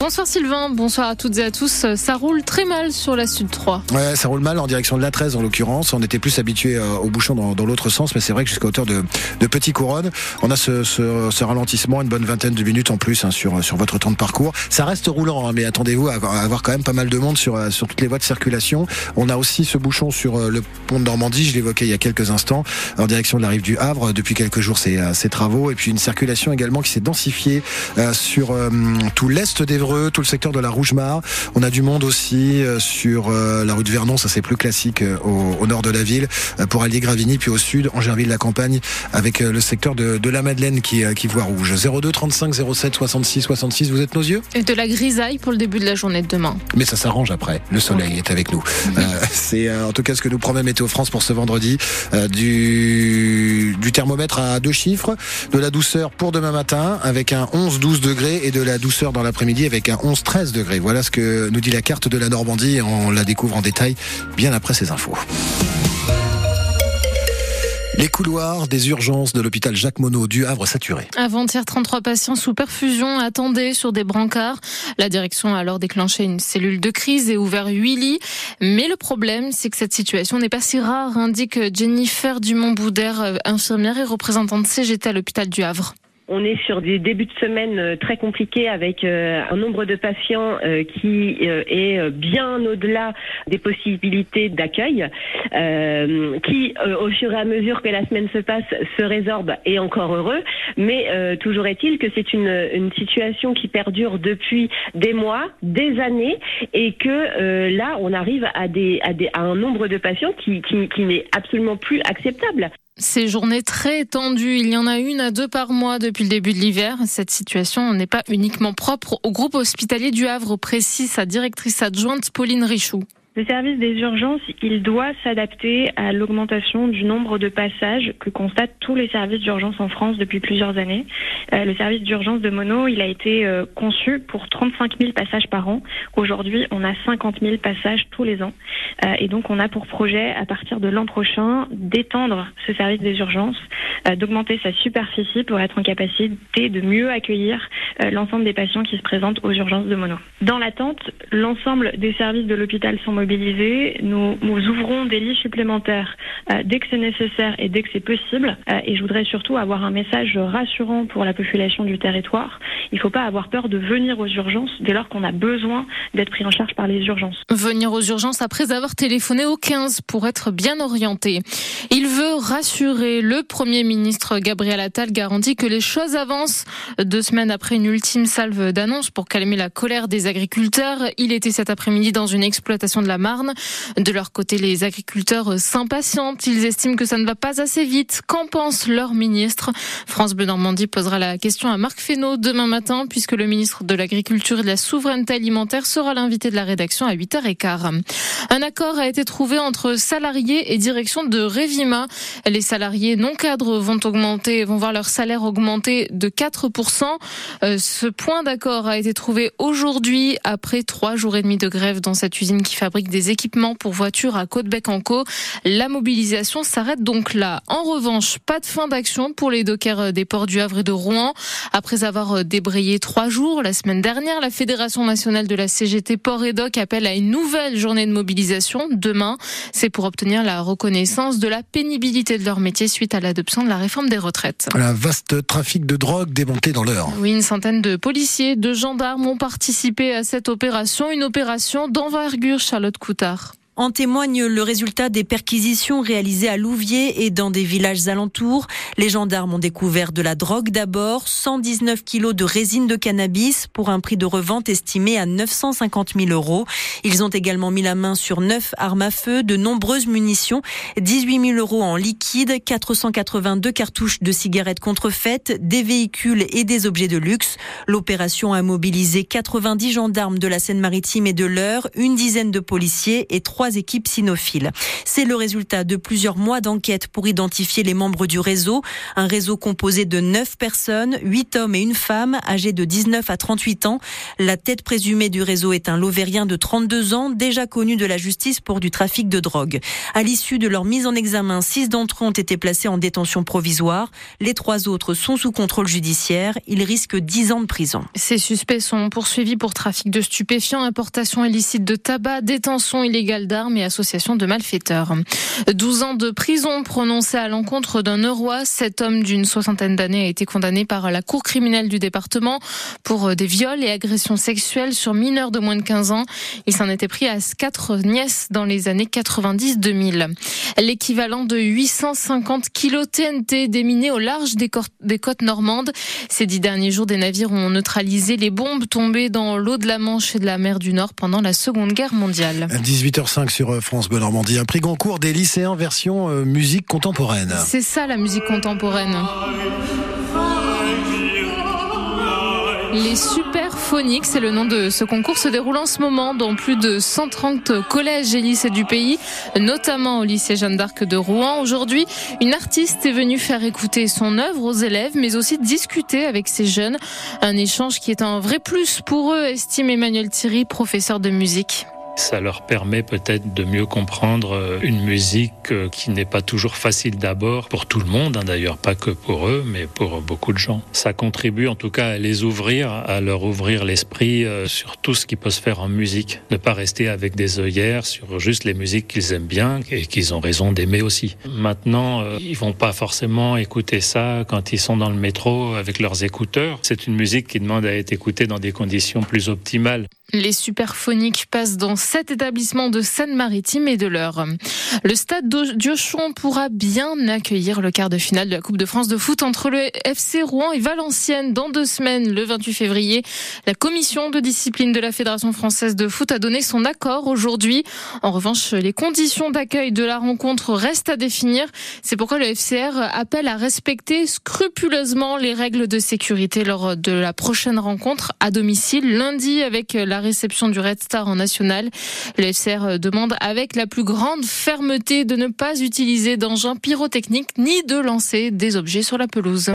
[0.00, 1.84] Bonsoir Sylvain, bonsoir à toutes et à tous.
[1.96, 3.82] Ça roule très mal sur la Sud 3.
[3.90, 5.92] Ouais, ça roule mal en direction de la 13 en l'occurrence.
[5.92, 8.68] On était plus habitué euh, au bouchon dans, l'autre sens, mais c'est vrai que jusqu'à
[8.68, 9.02] hauteur de,
[9.40, 13.32] de Petit Couronne, on a ce, ralentissement, une bonne vingtaine de minutes en plus hein,
[13.32, 14.52] sur, sur votre temps de parcours.
[14.70, 17.56] Ça reste roulant, hein, mais attendez-vous à avoir, quand même pas mal de monde sur,
[17.56, 18.86] euh, sur toutes les voies de circulation.
[19.16, 21.94] On a aussi ce bouchon sur euh, le pont de Normandie, je l'évoquais il y
[21.94, 22.62] a quelques instants,
[22.98, 24.12] en direction de la rive du Havre.
[24.12, 25.72] Depuis quelques jours, ces, travaux.
[25.72, 27.64] Et puis une circulation également qui s'est densifiée
[27.98, 28.54] euh, sur
[29.16, 29.66] tout l'est
[30.12, 31.20] tout le secteur de la Rougemar.
[31.54, 34.56] On a du monde aussi euh, sur euh, la rue de Vernon, ça c'est plus
[34.56, 36.28] classique euh, au, au, nord de la ville,
[36.70, 38.80] pour allier Gravigny, puis au sud, Angerville-la-Campagne,
[39.12, 41.74] avec le secteur de, de la Madeleine qui, qui voit rouge.
[41.74, 44.42] 02 35 07 66 66, vous êtes nos yeux?
[44.54, 46.56] Et de la grisaille pour le début de la journée de demain.
[46.74, 48.62] Mais ça s'arrange après, le soleil est avec nous.
[48.96, 51.78] Euh, c'est en tout cas ce que nous promet Météo France pour ce vendredi.
[52.14, 55.16] Euh, du thermomètre à deux chiffres,
[55.50, 59.24] de la douceur pour demain matin avec un 11-12 degrés et de la douceur dans
[59.24, 60.78] l'après-midi avec un 11-13 degrés.
[60.78, 62.80] Voilà ce que nous dit la carte de la Normandie.
[62.80, 63.96] On la découvre en détail
[64.36, 65.18] bien après ces infos.
[67.98, 71.08] Les couloirs des urgences de l'hôpital Jacques Monod du Havre saturés.
[71.16, 74.60] Avant-hier, 33 patients sous perfusion attendaient sur des brancards.
[74.98, 78.20] La direction a alors déclenché une cellule de crise et ouvert 8 lits.
[78.60, 83.98] Mais le problème, c'est que cette situation n'est pas si rare, indique Jennifer Dumont-Boudère, infirmière
[83.98, 85.96] et représentante CGT à l'hôpital du Havre.
[86.30, 89.96] On est sur des débuts de semaine euh, très compliqués avec euh, un nombre de
[89.96, 93.14] patients euh, qui est bien au-delà
[93.46, 95.08] des possibilités d'accueil,
[96.44, 98.64] qui au fur et à mesure que la semaine se passe
[98.98, 100.42] se résorbe et encore heureux.
[100.76, 106.38] Mais toujours est-il que c'est une, situation qui perdure depuis des mois, des années,
[106.72, 108.66] et que là on arrive à,
[109.40, 110.62] un nombre de patients qui
[110.98, 112.70] n'est absolument plus acceptable.
[113.00, 116.30] Ces journées très tendues, il y en a une à deux par mois depuis le
[116.30, 116.96] début de l'hiver.
[117.06, 122.32] Cette situation n'est pas uniquement propre au groupe hospitalier du Havre, précise sa directrice adjointe
[122.32, 123.04] Pauline Richoux.
[123.38, 128.74] Le service des urgences, il doit s'adapter à l'augmentation du nombre de passages que constatent
[128.80, 131.06] tous les services d'urgence en France depuis plusieurs années.
[131.54, 135.46] Euh, le service d'urgence de Mono, il a été euh, conçu pour 35 000 passages
[135.46, 135.82] par an.
[136.16, 138.54] Aujourd'hui, on a 50 000 passages tous les ans.
[139.04, 142.98] Euh, et donc, on a pour projet, à partir de l'an prochain, d'étendre ce service
[142.98, 143.62] des urgences,
[144.16, 147.60] d'augmenter sa superficie pour être en capacité de mieux accueillir
[148.12, 150.16] l'ensemble des patients qui se présentent aux urgences de Mono.
[150.40, 151.00] Dans l'attente,
[151.32, 153.98] l'ensemble des services de l'hôpital sont mobilisés.
[154.02, 156.16] Nous, nous, ouvrons des lits supplémentaires
[156.52, 158.56] euh, dès que c'est nécessaire et dès que c'est possible.
[158.70, 162.60] Euh, et je voudrais surtout avoir un message rassurant pour la population du territoire.
[162.92, 165.86] Il ne faut pas avoir peur de venir aux urgences dès lors qu'on a besoin
[166.14, 167.42] d'être pris en charge par les urgences.
[167.50, 171.40] Venir aux urgences après avoir téléphoné au 15 pour être bien orienté.
[171.90, 173.20] Il veut rassurer.
[173.22, 176.64] Le Premier ministre Gabriel Attal garantit que les choses avancent.
[176.98, 180.98] Deux semaines après une ultime salve d'annonces pour calmer la colère des agriculteurs.
[181.18, 183.54] Il était cet après-midi dans une exploitation de la Marne.
[183.96, 186.46] De leur côté, les agriculteurs s'impatientent.
[186.46, 188.22] Ils estiment que ça ne va pas assez vite.
[188.26, 189.70] Qu'en pense leur ministre?
[190.06, 193.94] France Bleu Normandie posera la question à Marc Fesneau demain matin puisque le ministre de
[193.94, 198.02] l'Agriculture et de la Souveraineté alimentaire sera l'invité de la rédaction à 8h15.
[198.50, 202.06] Un accord a été trouvé entre salariés et direction de Revima.
[202.46, 207.04] Les salariés non cadres vont augmenter, vont voir leur salaire augmenter de 4%.
[207.62, 212.00] Euh, ce point d'accord a été trouvé aujourd'hui après trois jours et demi de grève
[212.00, 215.24] dans cette usine qui fabrique des équipements pour voitures à Côte-Bec-en-Caux.
[215.64, 217.62] La mobilisation s'arrête donc là.
[217.68, 220.92] En revanche, pas de fin d'action pour les dockers des ports du Havre et de
[220.92, 221.34] Rouen.
[221.72, 226.44] Après avoir débrayé trois jours la semaine dernière, la Fédération nationale de la CGT Port
[226.44, 229.38] et Doc appelle à une nouvelle journée de mobilisation demain.
[229.72, 233.68] C'est pour obtenir la reconnaissance de la pénibilité de leur métier suite à l'adoption de
[233.68, 234.68] la réforme des retraites.
[234.74, 237.08] Un vaste trafic de drogue démonté dans l'heure.
[237.18, 242.60] Oui, une centaine de policiers, de gendarmes ont participé à cette opération, une opération d'envergure,
[242.60, 243.57] Charlotte Coutard.
[243.78, 248.66] En témoigne le résultat des perquisitions réalisées à Louviers et dans des villages alentours.
[248.96, 253.90] Les gendarmes ont découvert de la drogue d'abord, 119 kilos de résine de cannabis pour
[253.90, 256.66] un prix de revente estimé à 950 000 euros.
[257.04, 260.60] Ils ont également mis la main sur neuf armes à feu, de nombreuses munitions,
[261.00, 267.06] 18 000 euros en liquide, 482 cartouches de cigarettes contrefaites, des véhicules et des objets
[267.06, 267.56] de luxe.
[267.86, 273.32] L'opération a mobilisé 90 gendarmes de la Seine-Maritime et de l'Eure, une dizaine de policiers
[273.32, 274.70] et trois équipes cynophiles.
[275.04, 278.82] C'est le résultat de plusieurs mois d'enquête pour identifier les membres du réseau.
[279.16, 283.36] Un réseau composé de neuf personnes, huit hommes et une femme, âgés de 19 à
[283.36, 284.00] 38 ans.
[284.38, 288.16] La tête présumée du réseau est un Lovérien de 32 ans, déjà connu de la
[288.16, 289.80] justice pour du trafic de drogue.
[290.14, 293.44] À l'issue de leur mise en examen, six d'entre eux ont été placés en détention
[293.44, 294.10] provisoire.
[294.40, 296.58] Les trois autres sont sous contrôle judiciaire.
[296.66, 298.04] Ils risquent 10 ans de prison.
[298.14, 303.57] Ces suspects sont poursuivis pour trafic de stupéfiants, importation illicite de tabac, détention illégale d'armes
[303.76, 305.14] et association de malfaiteurs.
[305.72, 308.64] 12 ans de prison prononcés à l'encontre d'un Neurois.
[308.64, 312.60] Cet homme d'une soixantaine d'années a été condamné par la Cour criminelle du département
[313.02, 316.24] pour des viols et agressions sexuelles sur mineurs de moins de 15 ans.
[316.66, 320.34] Il s'en était pris à quatre nièces dans les années 90-2000.
[320.78, 324.70] L'équivalent de 850 kilos TNT déminés au large des,
[325.02, 325.90] des côtes normandes.
[326.28, 329.98] Ces dix derniers jours, des navires ont neutralisé les bombes tombées dans l'eau de la
[329.98, 332.68] Manche et de la mer du Nord pendant la Seconde Guerre mondiale.
[333.48, 334.58] 18h05 sur euh, France Bleu Normandie.
[334.58, 337.54] Un prix Goncourt des lycéens version euh, musique contemporaine.
[337.64, 339.16] C'est ça la musique contemporaine.
[342.92, 346.76] Les Superphoniques, c'est le nom de ce concours, se déroule en ce moment dans plus
[346.76, 349.18] de 130 collèges et lycées du pays,
[349.58, 351.60] notamment au lycée Jeanne d'Arc de Rouen.
[351.60, 352.06] Aujourd'hui,
[352.40, 356.66] une artiste est venue faire écouter son œuvre aux élèves, mais aussi discuter avec ces
[356.66, 356.96] jeunes.
[357.42, 361.86] Un échange qui est un vrai plus pour eux, estime Emmanuel Thierry, professeur de musique.
[362.18, 366.74] Ça leur permet peut-être de mieux comprendre euh, une musique euh, qui n'est pas toujours
[366.74, 370.52] facile d'abord pour tout le monde, hein, d'ailleurs pas que pour eux, mais pour beaucoup
[370.52, 370.82] de gens.
[370.90, 375.14] Ça contribue en tout cas à les ouvrir, à leur ouvrir l'esprit euh, sur tout
[375.14, 376.40] ce qui peut se faire en musique.
[376.50, 380.34] Ne pas rester avec des œillères sur juste les musiques qu'ils aiment bien et qu'ils
[380.34, 381.36] ont raison d'aimer aussi.
[381.48, 386.24] Maintenant, ils vont pas forcément écouter ça quand ils sont dans le métro avec leurs
[386.24, 386.80] écouteurs.
[386.82, 390.08] C'est une musique qui demande à être écoutée dans des conditions plus optimales.
[390.34, 394.44] Les superphoniques passent dans sept établissements de Seine-Maritime et de l'Eure.
[395.02, 399.08] Le stade d'Iochon pourra bien accueillir le quart de finale de la Coupe de France
[399.08, 403.22] de foot entre le FC Rouen et Valenciennes dans deux semaines, le 28 février.
[403.66, 407.84] La commission de discipline de la Fédération française de foot a donné son accord aujourd'hui.
[408.20, 411.64] En revanche, les conditions d'accueil de la rencontre restent à définir.
[412.02, 417.32] C'est pourquoi le FCR appelle à respecter scrupuleusement les règles de sécurité lors de la
[417.32, 421.90] prochaine rencontre à domicile lundi avec la réception du Red Star en national.
[422.38, 427.84] Le FCR demande avec la plus grande fermeté de ne pas utiliser d'engins pyrotechniques ni
[427.84, 429.66] de lancer des objets sur la pelouse.